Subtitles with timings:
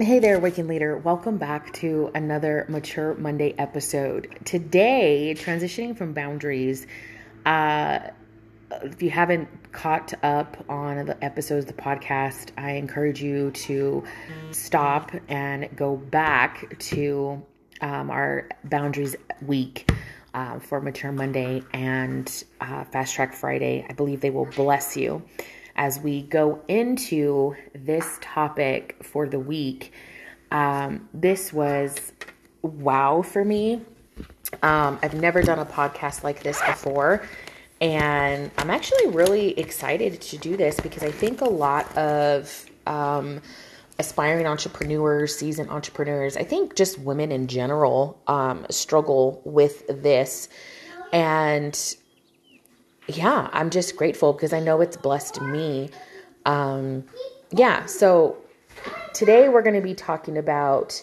[0.00, 0.96] Hey there, Waking Leader.
[0.96, 4.28] Welcome back to another Mature Monday episode.
[4.44, 6.86] Today, transitioning from boundaries.
[7.44, 7.98] Uh,
[8.70, 14.04] if you haven't caught up on the episodes of the podcast, I encourage you to
[14.52, 17.44] stop and go back to
[17.80, 19.90] um, our boundaries week
[20.32, 23.84] uh, for Mature Monday and uh, Fast Track Friday.
[23.90, 25.24] I believe they will bless you
[25.78, 29.92] as we go into this topic for the week.
[30.50, 32.12] Um, this was
[32.62, 33.80] wow for me.
[34.62, 37.22] Um, I've never done a podcast like this before.
[37.80, 43.40] And I'm actually really excited to do this because I think a lot of um,
[44.00, 50.48] aspiring entrepreneurs, seasoned entrepreneurs, I think just women in general um, struggle with this.
[51.12, 51.78] And
[53.08, 55.90] yeah, I'm just grateful because I know it's blessed me.
[56.44, 57.04] Um,
[57.50, 58.36] yeah, so
[59.14, 61.02] today we're going to be talking about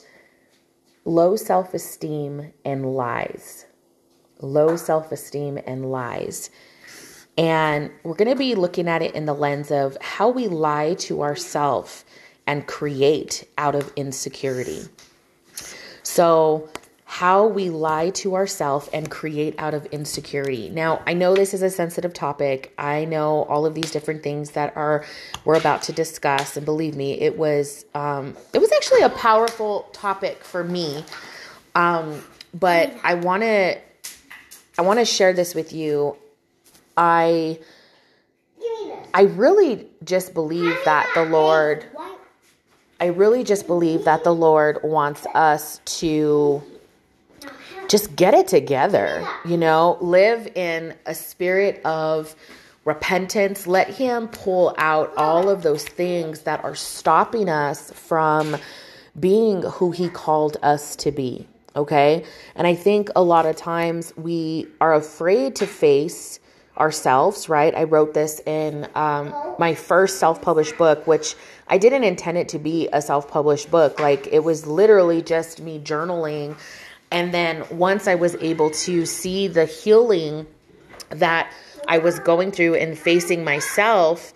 [1.04, 3.66] low self esteem and lies.
[4.40, 6.50] Low self esteem and lies.
[7.38, 10.94] And we're going to be looking at it in the lens of how we lie
[11.00, 12.06] to ourselves
[12.48, 14.84] and create out of insecurity.
[16.04, 16.70] So,
[17.08, 20.70] how we lie to ourselves and create out of insecurity.
[20.70, 22.74] Now, I know this is a sensitive topic.
[22.80, 25.06] I know all of these different things that are
[25.46, 29.88] we're about to discuss, and believe me, it was um, it was actually a powerful
[29.94, 31.06] topic for me.
[31.76, 33.78] Um, but I want to
[34.78, 36.18] I want to share this with you.
[36.98, 37.60] I
[39.14, 41.86] I really just believe that the Lord
[43.00, 46.64] I really just believe that the Lord wants us to
[47.90, 52.36] just get it together, you know, live in a spirit of
[52.86, 53.68] repentance.
[53.68, 58.58] Let Him pull out all of those things that are stopping us from
[59.20, 61.48] being who He called us to be.
[61.76, 62.24] Okay.
[62.56, 66.40] And I think a lot of times we are afraid to face
[66.78, 67.74] ourselves, right?
[67.74, 71.36] I wrote this in um, my first self published book, which
[71.68, 74.00] I didn't intend it to be a self published book.
[74.00, 76.58] Like it was literally just me journaling
[77.12, 80.48] and then once I was able to see the healing
[81.10, 81.54] that
[81.88, 84.34] I was going through and facing myself,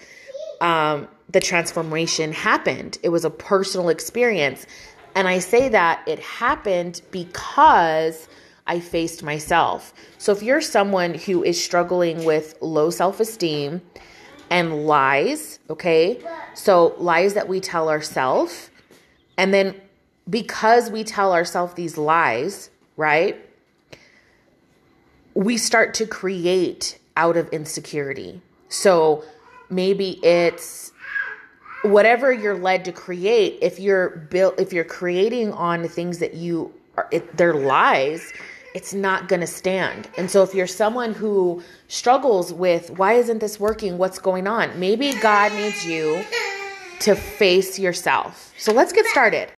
[0.61, 2.97] um, the transformation happened.
[3.03, 4.65] It was a personal experience.
[5.15, 8.27] And I say that it happened because
[8.67, 9.93] I faced myself.
[10.19, 13.81] So if you're someone who is struggling with low self esteem
[14.49, 16.21] and lies, okay?
[16.53, 18.69] So lies that we tell ourselves,
[19.37, 19.79] and then
[20.29, 23.37] because we tell ourselves these lies, right?
[25.33, 28.41] We start to create out of insecurity.
[28.67, 29.23] So
[29.69, 30.91] maybe it's
[31.83, 36.73] whatever you're led to create if you're built if you're creating on things that you
[36.97, 38.33] are they're lies
[38.75, 43.39] it's not going to stand and so if you're someone who struggles with why isn't
[43.39, 46.21] this working what's going on maybe god needs you
[46.99, 49.49] to face yourself so let's get started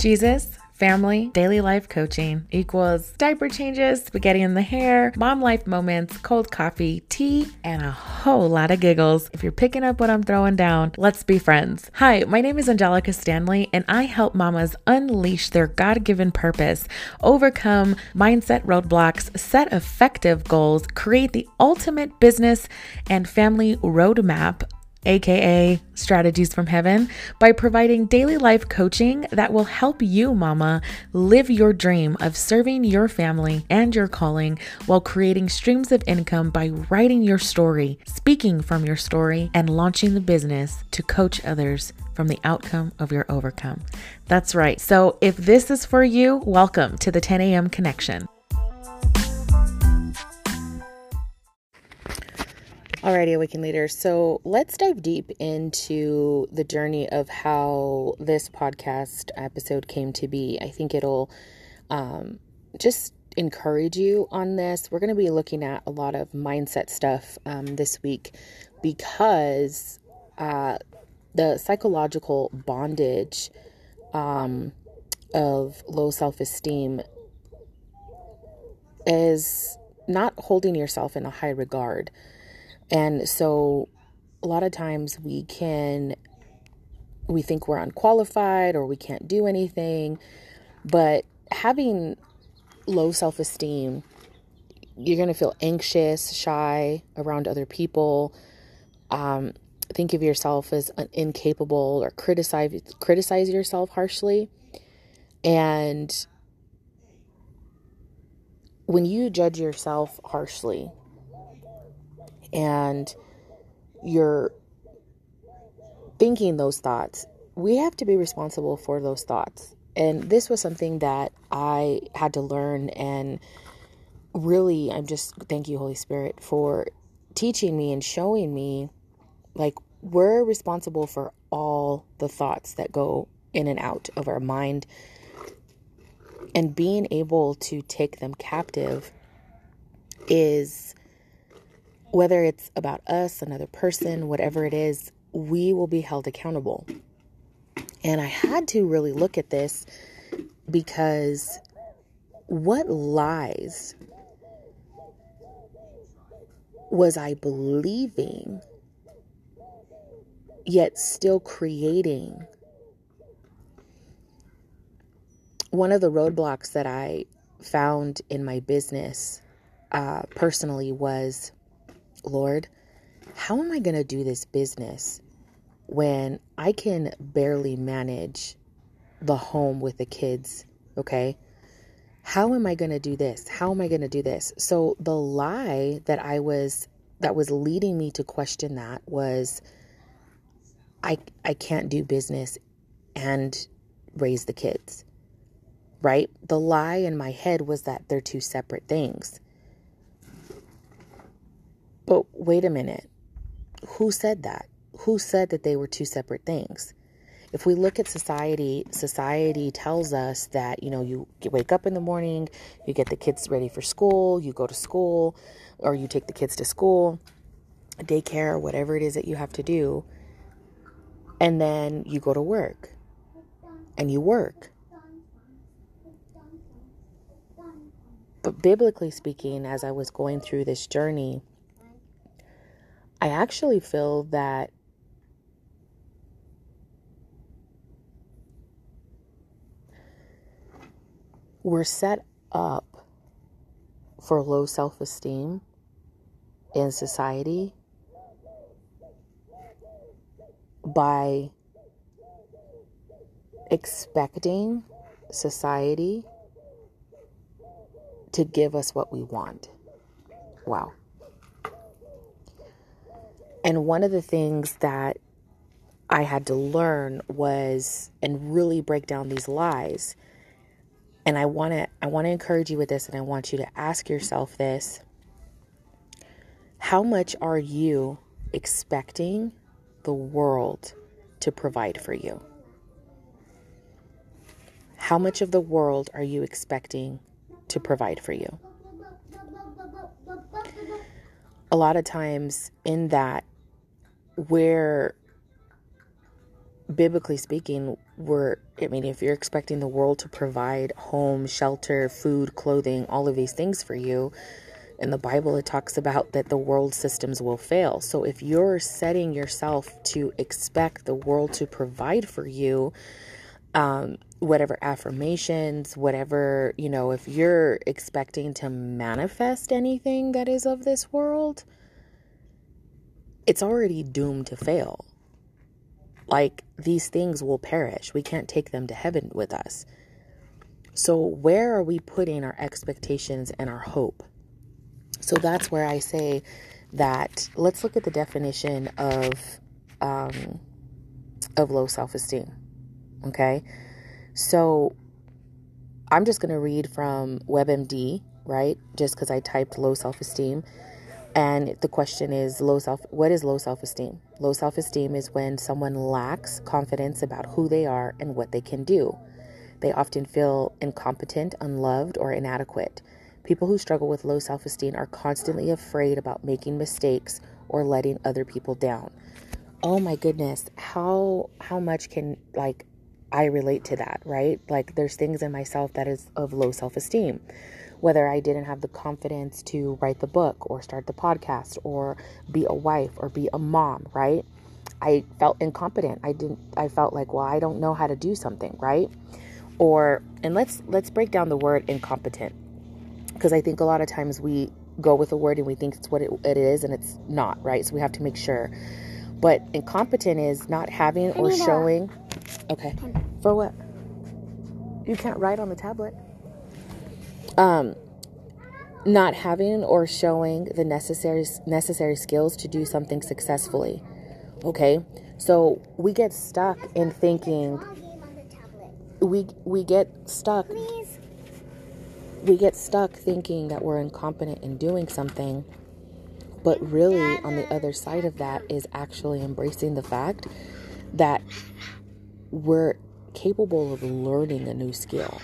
[0.00, 6.16] Jesus, family, daily life coaching equals diaper changes, spaghetti in the hair, mom life moments,
[6.16, 9.28] cold coffee, tea, and a whole lot of giggles.
[9.34, 11.90] If you're picking up what I'm throwing down, let's be friends.
[11.96, 16.88] Hi, my name is Angelica Stanley, and I help mamas unleash their God given purpose,
[17.22, 22.70] overcome mindset roadblocks, set effective goals, create the ultimate business
[23.10, 24.62] and family roadmap
[25.04, 30.80] aka Strategies from Heaven, by providing daily life coaching that will help you, mama,
[31.12, 36.50] live your dream of serving your family and your calling while creating streams of income
[36.50, 41.92] by writing your story, speaking from your story, and launching the business to coach others
[42.14, 43.80] from the outcome of your overcome.
[44.26, 44.80] That's right.
[44.80, 47.68] So if this is for you, welcome to the 10 a.m.
[47.68, 48.26] connection.
[53.02, 53.96] Alrighty, Awaken Leaders.
[53.96, 60.58] So let's dive deep into the journey of how this podcast episode came to be.
[60.60, 61.30] I think it'll
[61.88, 62.40] um,
[62.78, 64.90] just encourage you on this.
[64.90, 68.34] We're going to be looking at a lot of mindset stuff um, this week
[68.82, 69.98] because
[70.36, 70.76] uh,
[71.34, 73.48] the psychological bondage
[74.12, 74.72] um,
[75.32, 77.00] of low self esteem
[79.06, 82.10] is not holding yourself in a high regard.
[82.90, 83.88] And so
[84.42, 86.14] a lot of times we can
[87.28, 90.18] we think we're unqualified or we can't do anything,
[90.84, 92.16] but having
[92.86, 94.02] low self-esteem,
[94.96, 98.34] you're going to feel anxious, shy around other people.
[99.10, 99.52] um,
[99.92, 104.48] think of yourself as incapable or criticize criticize yourself harshly
[105.42, 106.26] and
[108.86, 110.90] when you judge yourself harshly
[112.52, 113.14] and
[114.04, 114.52] you're
[116.18, 121.00] thinking those thoughts we have to be responsible for those thoughts and this was something
[121.00, 123.40] that i had to learn and
[124.34, 126.86] really i'm just thank you holy spirit for
[127.34, 128.88] teaching me and showing me
[129.54, 134.86] like, we're responsible for all the thoughts that go in and out of our mind.
[136.54, 139.12] And being able to take them captive
[140.28, 140.94] is
[142.10, 146.86] whether it's about us, another person, whatever it is, we will be held accountable.
[148.02, 149.86] And I had to really look at this
[150.70, 151.58] because
[152.46, 153.94] what lies
[156.90, 158.60] was I believing
[160.66, 162.46] yet still creating.
[165.70, 167.26] One of the roadblocks that I
[167.62, 169.42] found in my business
[169.92, 171.52] uh, personally was
[172.24, 172.68] Lord,
[173.34, 175.20] how am I going to do this business
[175.86, 178.56] when I can barely manage
[179.20, 180.64] the home with the kids?
[180.96, 181.36] Okay.
[182.22, 183.48] How am I going to do this?
[183.48, 184.52] How am I going to do this?
[184.58, 186.86] So the lie that I was,
[187.20, 189.62] that was leading me to question that was,
[191.02, 192.58] I I can't do business
[193.16, 193.56] and
[194.16, 195.04] raise the kids.
[196.02, 196.30] Right?
[196.46, 199.40] The lie in my head was that they're two separate things.
[202.10, 203.08] But wait a minute.
[203.86, 204.66] Who said that?
[205.02, 206.92] Who said that they were two separate things?
[207.52, 211.94] If we look at society, society tells us that, you know, you wake up in
[211.94, 212.48] the morning,
[212.84, 215.36] you get the kids ready for school, you go to school,
[215.78, 217.20] or you take the kids to school,
[217.98, 220.04] daycare, whatever it is that you have to do
[221.38, 222.90] and then you go to work
[223.96, 224.72] and you work.
[228.42, 231.42] But biblically speaking, as I was going through this journey,
[233.22, 234.70] I actually feel that
[241.62, 243.06] we're set up
[244.22, 245.60] for low self esteem
[246.74, 247.74] in society
[250.84, 251.50] by
[253.70, 254.82] expecting
[255.30, 256.24] society
[258.32, 259.68] to give us what we want.
[260.66, 260.92] Wow.
[263.64, 265.18] And one of the things that
[266.08, 270.16] I had to learn was and really break down these lies.
[271.26, 273.58] And I want to I want to encourage you with this and I want you
[273.58, 275.00] to ask yourself this.
[276.78, 278.18] How much are you
[278.52, 279.52] expecting
[280.02, 280.94] the world
[281.40, 282.40] to provide for you?
[284.96, 287.20] How much of the world are you expecting
[287.68, 288.58] to provide for you?
[291.72, 293.44] A lot of times, in that,
[294.36, 295.14] where
[296.94, 302.54] biblically speaking, we're, I mean, if you're expecting the world to provide home, shelter, food,
[302.54, 304.32] clothing, all of these things for you,
[304.98, 308.00] in the Bible, it talks about that the world systems will fail.
[308.00, 312.92] So if you're setting yourself to expect the world to provide for you,
[313.74, 320.84] um, whatever affirmations, whatever, you know, if you're expecting to manifest anything that is of
[320.84, 321.64] this world,
[323.46, 325.04] it's already doomed to fail.
[326.26, 328.14] Like these things will perish.
[328.14, 329.84] We can't take them to heaven with us.
[330.94, 334.22] So, where are we putting our expectations and our hope?
[335.20, 336.42] So that's where I say
[336.92, 339.32] that let's look at the definition of
[340.00, 340.60] um,
[341.56, 342.50] of low self esteem.
[343.26, 343.62] Okay,
[344.34, 344.94] so
[346.10, 348.78] I'm just going to read from WebMD, right?
[348.96, 350.64] Just because I typed low self esteem.
[351.34, 354.20] And the question is low self what is low self-esteem?
[354.40, 358.84] Low self-esteem is when someone lacks confidence about who they are and what they can
[358.84, 359.16] do.
[359.80, 363.00] They often feel incompetent, unloved, or inadequate.
[363.44, 368.18] People who struggle with low self esteem are constantly afraid about making mistakes or letting
[368.24, 369.10] other people down.
[369.82, 372.86] Oh my goodness, how how much can like
[373.32, 374.60] I relate to that, right?
[374.68, 377.40] Like there's things in myself that is of low self-esteem.
[378.00, 382.16] Whether I didn't have the confidence to write the book or start the podcast or
[382.50, 384.44] be a wife or be a mom, right?
[385.02, 386.20] I felt incompetent.
[386.24, 389.08] I didn't I felt like, well, I don't know how to do something, right?
[389.78, 392.54] Or and let's let's break down the word incompetent
[393.32, 395.94] because I think a lot of times we go with a word and we think
[395.96, 397.84] it's what it, it is and it's not, right?
[397.84, 398.70] So we have to make sure.
[399.40, 402.10] But incompetent is not having or showing.
[402.68, 402.94] Okay.
[403.40, 403.72] For what?
[405.06, 406.14] You can't write on the tablet.
[407.56, 407.94] Um,
[409.06, 414.02] not having or showing the necessary necessary skills to do something successfully.
[414.64, 415.04] Okay?
[415.38, 417.80] So we get stuck in thinking
[419.20, 421.18] we we get stuck Please.
[422.42, 425.64] we get stuck thinking that we're incompetent in doing something
[426.62, 430.46] but really on the other side of that is actually embracing the fact
[431.12, 431.42] that
[432.50, 432.94] we're
[433.34, 435.40] capable of learning a new skill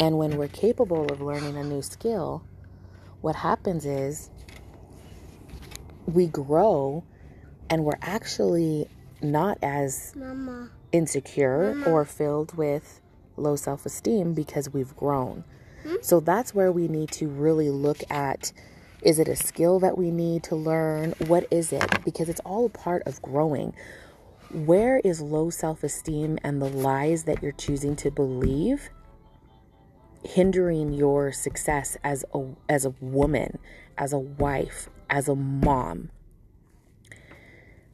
[0.00, 2.42] and when we're capable of learning a new skill
[3.20, 4.30] what happens is
[6.06, 7.04] we grow
[7.70, 8.88] and we're actually
[9.22, 10.70] not as Mama.
[10.92, 11.90] insecure Mama.
[11.90, 13.00] or filled with
[13.36, 15.44] low self esteem because we've grown.
[15.82, 15.96] Hmm?
[16.02, 18.52] So that's where we need to really look at
[19.02, 21.14] is it a skill that we need to learn?
[21.26, 22.04] What is it?
[22.04, 23.74] Because it's all a part of growing.
[24.50, 28.90] Where is low self esteem and the lies that you're choosing to believe
[30.24, 33.58] hindering your success as a, as a woman,
[33.98, 36.10] as a wife, as a mom?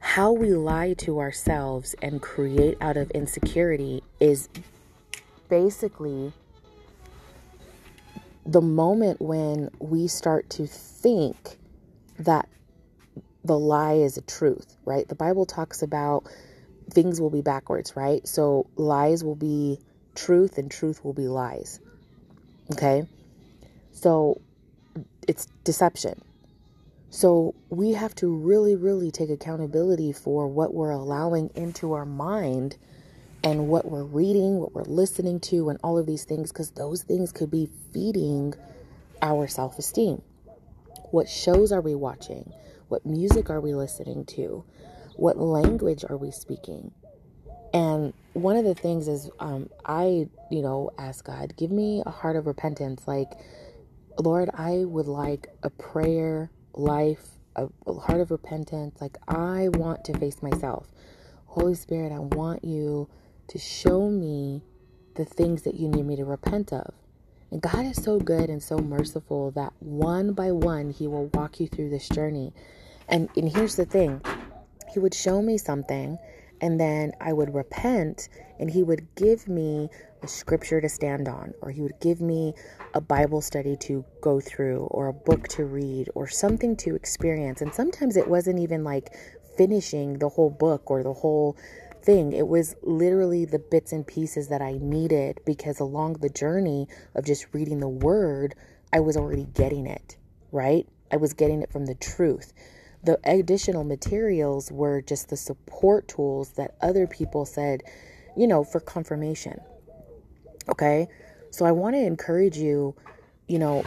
[0.00, 4.48] how we lie to ourselves and create out of insecurity is
[5.48, 6.32] basically
[8.46, 11.58] the moment when we start to think
[12.18, 12.48] that
[13.44, 15.06] the lie is a truth, right?
[15.06, 16.24] The Bible talks about
[16.90, 18.26] things will be backwards, right?
[18.26, 19.78] So lies will be
[20.14, 21.78] truth and truth will be lies.
[22.72, 23.06] Okay?
[23.92, 24.40] So
[25.26, 26.22] it's deception.
[27.10, 32.76] So we have to really, really take accountability for what we're allowing into our mind
[33.42, 37.02] and what we're reading, what we're listening to, and all of these things, because those
[37.02, 38.54] things could be feeding
[39.22, 40.22] our self esteem.
[41.10, 42.52] What shows are we watching?
[42.88, 44.64] What music are we listening to?
[45.16, 46.92] What language are we speaking?
[47.72, 52.10] And one of the things is, um, I, you know, ask God, give me a
[52.10, 53.06] heart of repentance.
[53.06, 53.32] Like,
[54.18, 59.00] Lord, I would like a prayer life, a, a heart of repentance.
[59.00, 60.88] Like, I want to face myself.
[61.46, 63.08] Holy Spirit, I want you
[63.48, 64.62] to show me
[65.16, 66.94] the things that you need me to repent of.
[67.50, 71.58] And God is so good and so merciful that one by one, He will walk
[71.58, 72.52] you through this journey.
[73.08, 74.20] And, and here's the thing
[74.92, 76.18] He would show me something,
[76.60, 79.88] and then I would repent, and He would give me
[80.22, 82.54] a scripture to stand on, or He would give me
[82.94, 87.62] a Bible study to go through, or a book to read, or something to experience.
[87.62, 89.14] And sometimes it wasn't even like
[89.56, 91.56] finishing the whole book or the whole
[92.02, 92.32] thing.
[92.32, 97.24] It was literally the bits and pieces that I needed because along the journey of
[97.24, 98.54] just reading the word,
[98.92, 100.16] I was already getting it,
[100.52, 100.88] right?
[101.12, 102.52] I was getting it from the truth.
[103.02, 107.82] The additional materials were just the support tools that other people said,
[108.36, 109.58] you know, for confirmation.
[110.68, 111.08] Okay.
[111.50, 112.94] So I want to encourage you,
[113.48, 113.84] you know,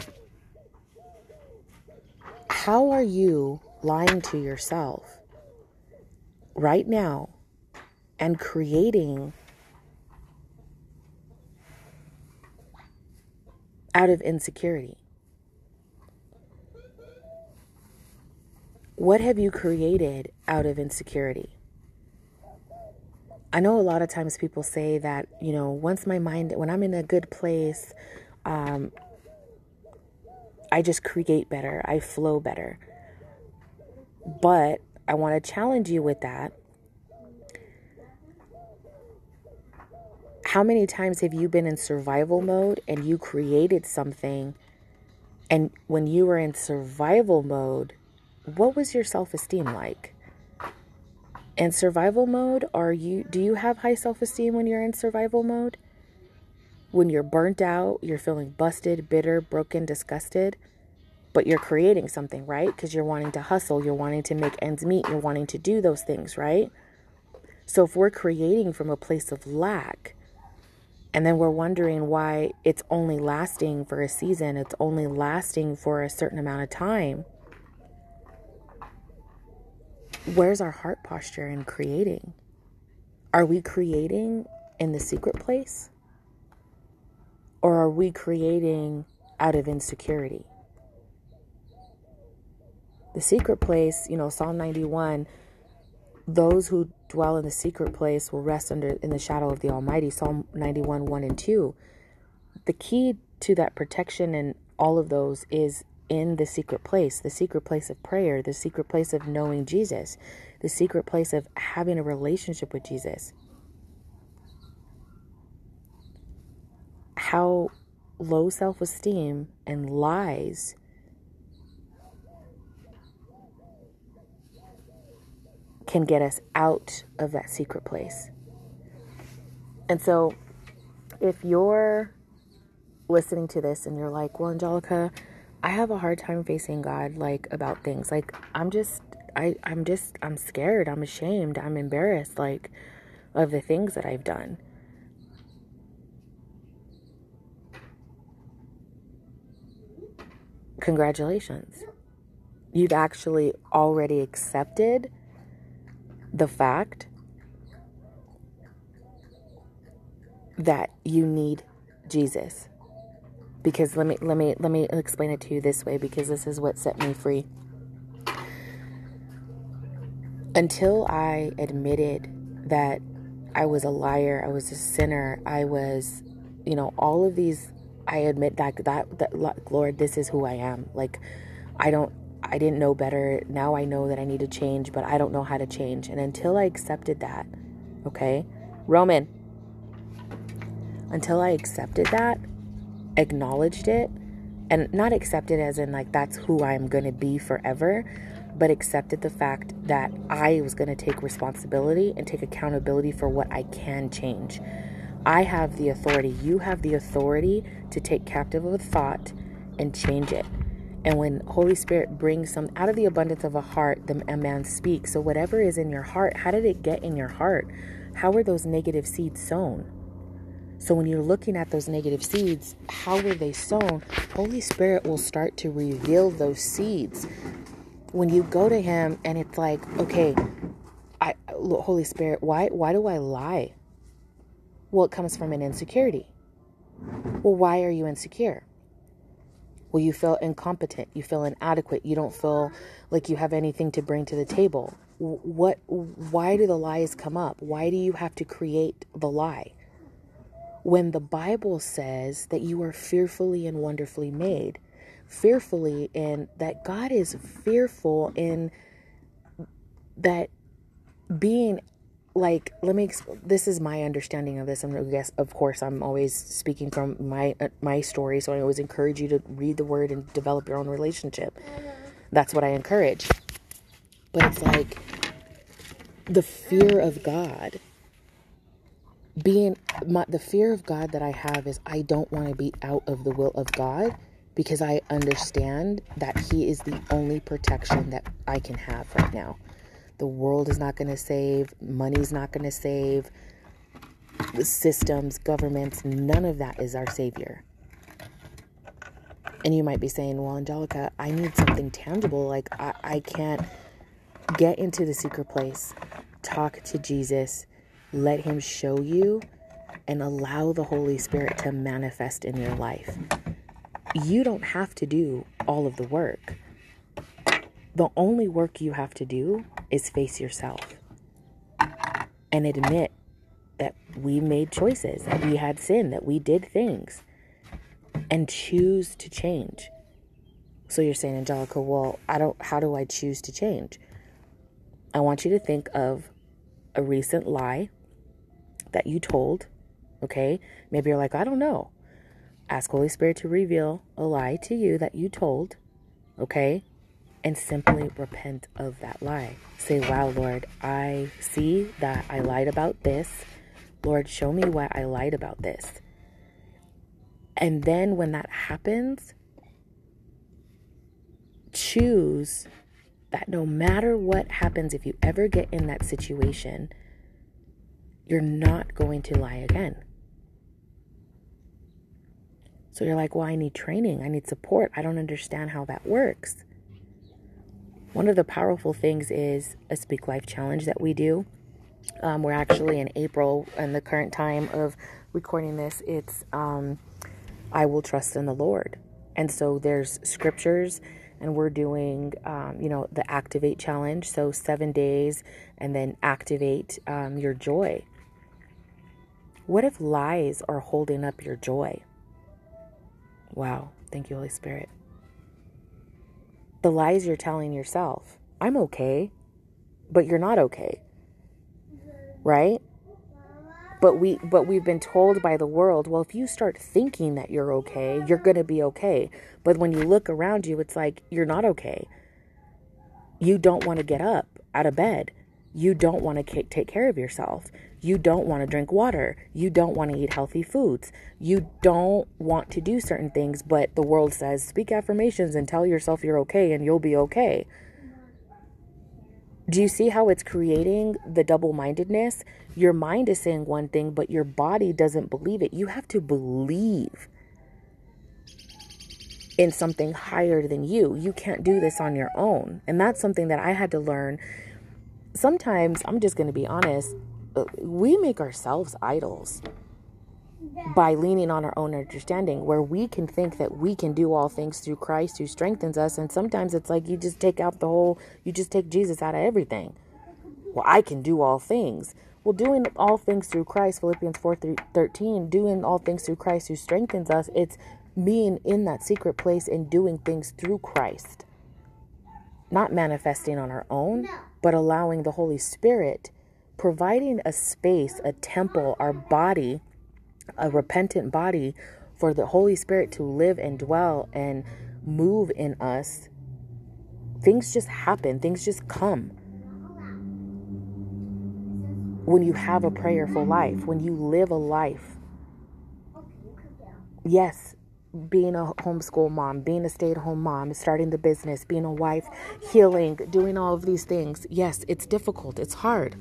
[2.50, 5.18] how are you lying to yourself
[6.54, 7.30] right now
[8.18, 9.32] and creating
[13.94, 14.96] out of insecurity?
[18.96, 21.50] What have you created out of insecurity?
[23.52, 26.70] I know a lot of times people say that, you know, once my mind, when
[26.70, 27.92] I'm in a good place,
[28.44, 28.92] um,
[30.70, 32.78] I just create better, I flow better.
[34.40, 36.52] But I want to challenge you with that.
[40.44, 44.54] How many times have you been in survival mode and you created something?
[45.50, 47.94] And when you were in survival mode,
[48.44, 50.14] what was your self esteem like?
[51.56, 55.76] In survival mode, are you do you have high self-esteem when you're in survival mode?
[56.90, 60.56] When you're burnt out, you're feeling busted, bitter, broken, disgusted,
[61.32, 62.66] but you're creating something, right?
[62.66, 65.80] Because you're wanting to hustle, you're wanting to make ends meet, you're wanting to do
[65.80, 66.70] those things, right?
[67.66, 70.14] So if we're creating from a place of lack,
[71.12, 76.02] and then we're wondering why it's only lasting for a season, it's only lasting for
[76.02, 77.24] a certain amount of time
[80.26, 82.32] where's our heart posture in creating?
[83.32, 84.46] Are we creating
[84.78, 85.90] in the secret place?
[87.60, 89.04] Or are we creating
[89.38, 90.44] out of insecurity?
[93.14, 95.26] The secret place, you know, Psalm 91,
[96.26, 99.70] those who dwell in the secret place will rest under in the shadow of the
[99.70, 101.74] Almighty, Psalm 91, 1 and 2.
[102.64, 107.30] The key to that protection and all of those is in the secret place, the
[107.30, 110.16] secret place of prayer, the secret place of knowing Jesus,
[110.60, 113.32] the secret place of having a relationship with Jesus.
[117.16, 117.70] How
[118.18, 120.74] low self esteem and lies
[125.86, 128.30] can get us out of that secret place.
[129.88, 130.34] And so,
[131.20, 132.12] if you're
[133.08, 135.12] listening to this and you're like, well, Angelica,
[135.64, 138.10] I have a hard time facing God like about things.
[138.10, 139.00] Like I'm just
[139.34, 142.70] I I'm just I'm scared, I'm ashamed, I'm embarrassed like
[143.34, 144.58] of the things that I've done.
[150.80, 151.82] Congratulations.
[152.74, 155.10] You've actually already accepted
[156.30, 157.06] the fact
[160.58, 161.62] that you need
[162.06, 162.68] Jesus
[163.64, 166.46] because let me let me let me explain it to you this way because this
[166.46, 167.46] is what set me free.
[170.54, 172.30] Until i admitted
[172.68, 173.00] that
[173.56, 176.22] i was a liar i was a sinner i was
[176.64, 177.72] you know all of these
[178.06, 179.34] i admit that that, that
[179.70, 180.88] lord this is who i am.
[180.94, 181.18] Like
[181.80, 183.42] i don't i didn't know better.
[183.48, 186.08] Now i know that i need to change but i don't know how to change.
[186.08, 187.46] And until i accepted that
[188.06, 188.44] okay?
[188.86, 189.26] Roman
[191.10, 192.38] until i accepted that
[193.16, 194.10] acknowledged it
[194.70, 198.04] and not accepted as in like that's who I'm going to be forever,
[198.56, 203.28] but accepted the fact that I was going to take responsibility and take accountability for
[203.28, 204.60] what I can change.
[205.26, 209.32] I have the authority, you have the authority to take captive a thought
[209.78, 210.46] and change it.
[211.04, 214.36] And when Holy Spirit brings some out of the abundance of a heart, the a
[214.36, 215.12] man speaks.
[215.12, 217.68] So whatever is in your heart, how did it get in your heart?
[218.14, 219.90] How were those negative seeds sown?
[220.84, 224.02] So when you're looking at those negative seeds, how were they sown?
[224.34, 227.26] Holy Spirit will start to reveal those seeds.
[228.12, 230.36] When you go to him and it's like, okay,
[231.22, 233.72] I Holy Spirit, why why do I lie?
[234.90, 236.28] Well, it comes from an insecurity.
[237.42, 238.62] Well, why are you insecure?
[239.90, 242.70] Well, you feel incompetent, you feel inadequate, you don't feel
[243.10, 244.92] like you have anything to bring to the table.
[245.16, 247.56] What why do the lies come up?
[247.62, 249.72] Why do you have to create the lie?
[250.84, 254.78] When the Bible says that you are fearfully and wonderfully made,
[255.26, 258.70] fearfully and that God is fearful in
[260.18, 260.50] that
[261.38, 261.80] being
[262.34, 263.08] like let me
[263.42, 267.16] this is my understanding of this and i'm guess of course i'm always speaking from
[267.28, 270.68] my uh, my story so i always encourage you to read the word and develop
[270.68, 271.56] your own relationship.
[272.32, 273.28] That's what i encourage.
[274.32, 274.98] But it's like
[276.26, 277.78] the fear of god
[279.42, 282.72] being my, the fear of God that I have is I don't want to be
[282.82, 284.16] out of the will of God
[284.54, 289.56] because I understand that He is the only protection that I can have right now.
[290.18, 293.30] The world is not going to save, money's not going to save,
[294.62, 297.64] systems, governments, none of that is our Savior.
[299.64, 302.46] And you might be saying, Well, Angelica, I need something tangible.
[302.46, 303.62] Like, I, I can't
[304.56, 305.94] get into the secret place,
[306.42, 307.66] talk to Jesus
[308.14, 309.42] let Him show you
[310.06, 313.16] and allow the Holy Spirit to manifest in your life.
[314.24, 316.54] You don't have to do all of the work.
[317.94, 320.80] The only work you have to do is face yourself
[322.52, 323.12] and admit
[323.78, 327.22] that we made choices, that we had sin, that we did things,
[328.30, 329.90] and choose to change.
[330.88, 333.98] So you're saying, Angelica, well, I don't, how do I choose to change?
[335.12, 336.30] I want you to think of
[336.94, 337.90] a recent lie
[338.94, 339.66] that you told.
[340.22, 340.58] Okay?
[340.90, 341.90] Maybe you're like, I don't know.
[342.70, 345.76] Ask Holy Spirit to reveal a lie to you that you told.
[346.38, 346.84] Okay?
[347.44, 349.56] And simply repent of that lie.
[349.76, 353.44] Say, Wow, Lord, I see that I lied about this.
[354.02, 356.00] Lord, show me why I lied about this.
[357.56, 359.34] And then when that happens,
[361.72, 362.66] choose
[363.30, 366.88] that no matter what happens, if you ever get in that situation,
[368.26, 369.96] you're not going to lie again.
[372.92, 374.92] So you're like, well, I need training, I need support.
[374.96, 376.64] I don't understand how that works.
[378.12, 381.44] One of the powerful things is a Speak Life challenge that we do.
[382.22, 384.94] Um, we're actually in April, and the current time of
[385.32, 386.98] recording this, it's um,
[387.72, 388.96] I will trust in the Lord.
[389.34, 391.00] And so there's scriptures,
[391.40, 394.30] and we're doing, um, you know, the Activate challenge.
[394.30, 395.42] So seven days,
[395.76, 398.04] and then activate um, your joy.
[399.66, 402.02] What if lies are holding up your joy?
[403.54, 403.90] Wow.
[404.10, 404.88] Thank you, Holy Spirit.
[406.82, 408.36] The lies you're telling yourself.
[408.60, 409.30] I'm okay,
[410.10, 411.00] but you're not okay.
[412.42, 412.82] Right?
[414.02, 417.50] But we but we've been told by the world, well, if you start thinking that
[417.50, 419.30] you're okay, you're going to be okay.
[419.62, 422.06] But when you look around you, it's like you're not okay.
[423.38, 425.30] You don't want to get up out of bed.
[425.72, 427.64] You don't want to take care of yourself.
[428.04, 429.34] You don't want to drink water.
[429.54, 431.10] You don't want to eat healthy foods.
[431.40, 435.86] You don't want to do certain things, but the world says speak affirmations and tell
[435.86, 437.66] yourself you're okay and you'll be okay.
[439.70, 442.44] Do you see how it's creating the double mindedness?
[442.76, 445.72] Your mind is saying one thing, but your body doesn't believe it.
[445.72, 447.26] You have to believe
[449.56, 451.16] in something higher than you.
[451.16, 452.82] You can't do this on your own.
[452.86, 454.38] And that's something that I had to learn.
[455.32, 457.16] Sometimes, I'm just going to be honest,
[457.78, 459.62] we make ourselves idols
[460.94, 464.48] by leaning on our own understanding, where we can think that we can do all
[464.48, 466.18] things through Christ who strengthens us.
[466.18, 469.34] And sometimes it's like you just take out the whole, you just take Jesus out
[469.34, 469.94] of everything.
[470.74, 472.14] Well, I can do all things.
[472.42, 474.58] Well, doing all things through Christ, Philippians 4
[474.92, 477.78] 13, doing all things through Christ who strengthens us, it's
[478.22, 481.46] being in that secret place and doing things through Christ.
[482.70, 484.28] Not manifesting on our own,
[484.62, 486.30] but allowing the Holy Spirit
[486.76, 489.80] providing a space, a temple, our body,
[490.58, 491.74] a repentant body
[492.16, 494.64] for the Holy Spirit to live and dwell and
[495.04, 496.28] move in us,
[497.42, 499.30] things just happen, things just come.
[502.24, 505.16] When you have a prayerful life, when you live a life,
[507.24, 507.76] yes,
[508.28, 511.92] being a homeschool mom, being a stay at home mom, starting the business, being a
[511.92, 512.26] wife,
[512.70, 516.16] healing, doing all of these things, yes, it's difficult, it's hard.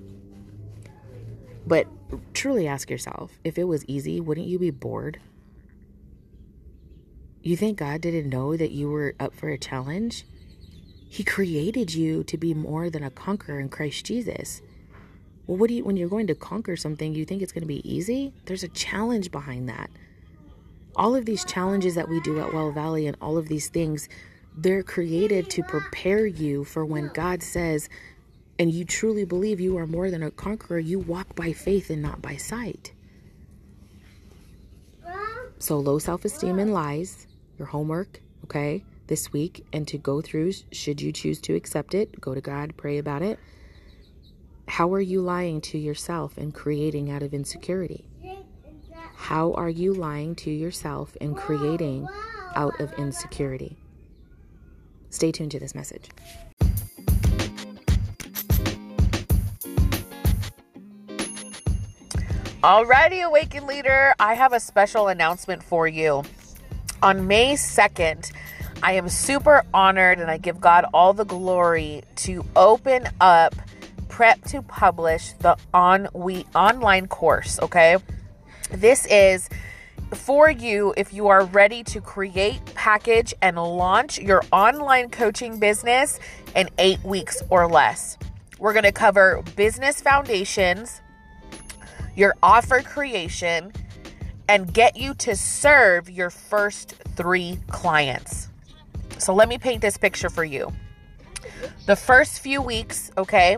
[1.66, 1.88] But
[2.34, 5.20] truly ask yourself if it was easy, wouldn't you be bored?
[7.42, 10.26] You think God didn't know that you were up for a challenge?
[11.10, 14.62] He created you to be more than a conqueror in Christ Jesus.
[15.46, 17.68] Well, what do you when you're going to conquer something, you think it's going to
[17.68, 18.34] be easy?
[18.46, 19.90] There's a challenge behind that.
[20.96, 24.08] All of these challenges that we do at Well Valley and all of these things,
[24.56, 27.90] they're created to prepare you for when God says,
[28.60, 32.02] and you truly believe you are more than a conqueror, you walk by faith and
[32.02, 32.94] not by sight.
[35.60, 37.26] So, low self esteem and lies,
[37.58, 42.20] your homework, okay, this week, and to go through, should you choose to accept it,
[42.20, 43.40] go to God, pray about it.
[44.68, 48.06] How are you lying to yourself and creating out of insecurity?
[49.16, 52.08] How are you lying to yourself and creating
[52.56, 53.78] out of insecurity?
[55.10, 56.10] Stay tuned to this message.
[62.64, 66.24] Alrighty, Awakened Leader, I have a special announcement for you.
[67.02, 68.32] On May 2nd,
[68.82, 73.54] I am super honored and I give God all the glory to open up
[74.08, 77.98] Prep to Publish the on we online course, okay?
[78.72, 79.50] This is
[80.14, 86.18] for you if you are ready to create, package, and launch your online coaching business
[86.56, 88.18] in eight weeks or less.
[88.58, 91.02] We're going to cover business foundations
[92.16, 93.72] your offer creation,
[94.50, 98.50] and get you to serve your first three clients.
[99.18, 100.72] So let me paint this picture for you.
[101.86, 103.58] The first few weeks, okay,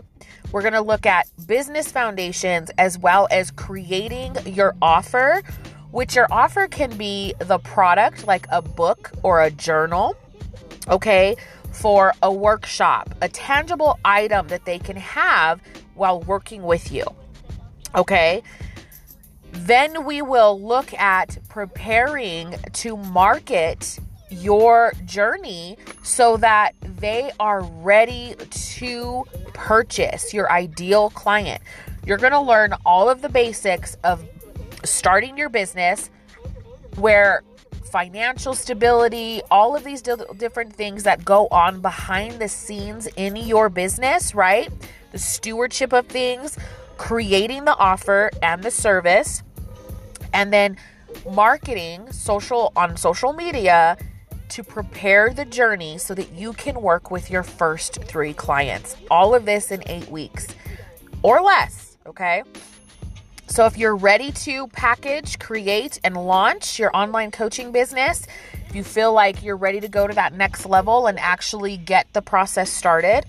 [0.52, 5.42] we're going to look at business foundations as well as creating your offer,
[5.90, 10.16] which your offer can be the product like a book or a journal,
[10.88, 11.36] okay,
[11.72, 15.60] for a workshop, a tangible item that they can have
[15.94, 17.04] while working with you.
[17.96, 18.42] Okay.
[19.52, 28.34] Then we will look at preparing to market your journey so that they are ready
[28.50, 31.62] to purchase your ideal client.
[32.04, 34.28] You're going to learn all of the basics of
[34.84, 36.10] starting your business
[36.96, 37.42] where
[37.90, 43.68] financial stability, all of these different things that go on behind the scenes in your
[43.68, 44.70] business, right?
[45.12, 46.58] The stewardship of things,
[46.96, 49.42] creating the offer and the service,
[50.32, 50.76] and then
[51.30, 53.96] marketing social on social media
[54.48, 58.96] to prepare the journey so that you can work with your first three clients.
[59.10, 60.46] All of this in eight weeks
[61.22, 62.42] or less, okay?
[63.48, 68.26] So if you're ready to package, create, and launch your online coaching business,
[68.68, 72.12] if you feel like you're ready to go to that next level and actually get
[72.12, 73.24] the process started,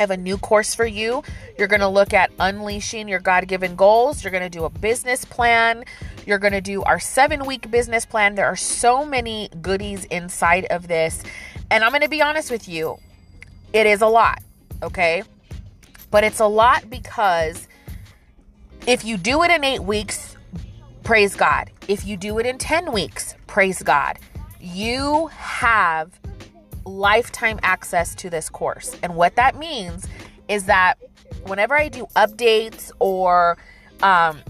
[0.00, 1.22] I have a new course for you.
[1.58, 4.24] You're going to look at unleashing your God given goals.
[4.24, 5.84] You're going to do a business plan.
[6.24, 8.34] You're going to do our seven week business plan.
[8.34, 11.22] There are so many goodies inside of this.
[11.70, 12.98] And I'm going to be honest with you,
[13.74, 14.42] it is a lot,
[14.82, 15.22] okay?
[16.10, 17.68] But it's a lot because
[18.86, 20.34] if you do it in eight weeks,
[21.02, 21.70] praise God.
[21.88, 24.18] If you do it in 10 weeks, praise God.
[24.62, 26.18] You have
[26.84, 28.96] lifetime access to this course.
[29.02, 30.06] And what that means
[30.48, 30.94] is that
[31.44, 33.56] whenever I do updates or
[34.02, 34.40] um,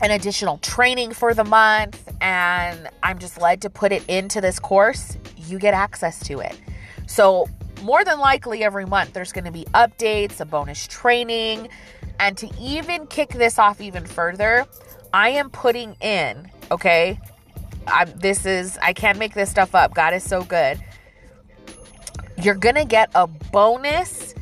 [0.00, 4.58] an additional training for the month and I'm just led to put it into this
[4.58, 6.58] course, you get access to it.
[7.06, 7.48] So,
[7.82, 11.68] more than likely, every month there's going to be updates, a bonus training.
[12.18, 14.66] And to even kick this off even further,
[15.12, 17.20] I am putting in, okay?
[17.86, 19.94] I'm, this is, I can't make this stuff up.
[19.94, 20.80] God is so good.
[22.44, 24.34] You're going to get a bonus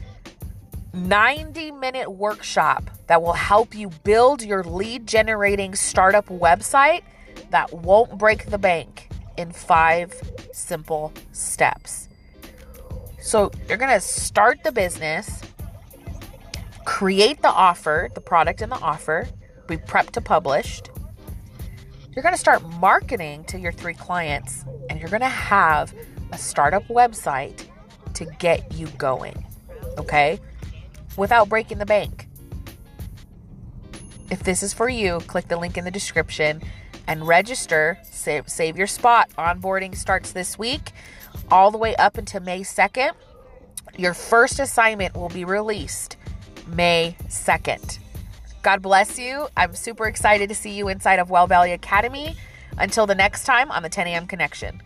[0.93, 7.03] 90 minute workshop that will help you build your lead generating startup website
[7.51, 10.13] that won't break the bank in five
[10.53, 12.09] simple steps.
[13.21, 15.41] So, you're going to start the business,
[16.85, 19.29] create the offer, the product and the offer,
[19.69, 20.91] be prepped to published.
[22.11, 25.95] You're going to start marketing to your three clients, and you're going to have
[26.33, 27.69] a startup website
[28.13, 29.45] to get you going.
[29.99, 30.39] Okay?
[31.17, 32.29] without breaking the bank.
[34.31, 36.63] If this is for you, click the link in the description
[37.07, 37.99] and register.
[38.03, 39.31] Save, save your spot.
[39.37, 40.93] Onboarding starts this week
[41.51, 43.13] all the way up until May 2nd.
[43.97, 46.17] Your first assignment will be released
[46.67, 47.99] May 2nd.
[48.63, 49.49] God bless you.
[49.57, 52.37] I'm super excited to see you inside of Well Valley Academy.
[52.79, 54.27] Until the next time on the 10 a.m.
[54.27, 54.81] Connection.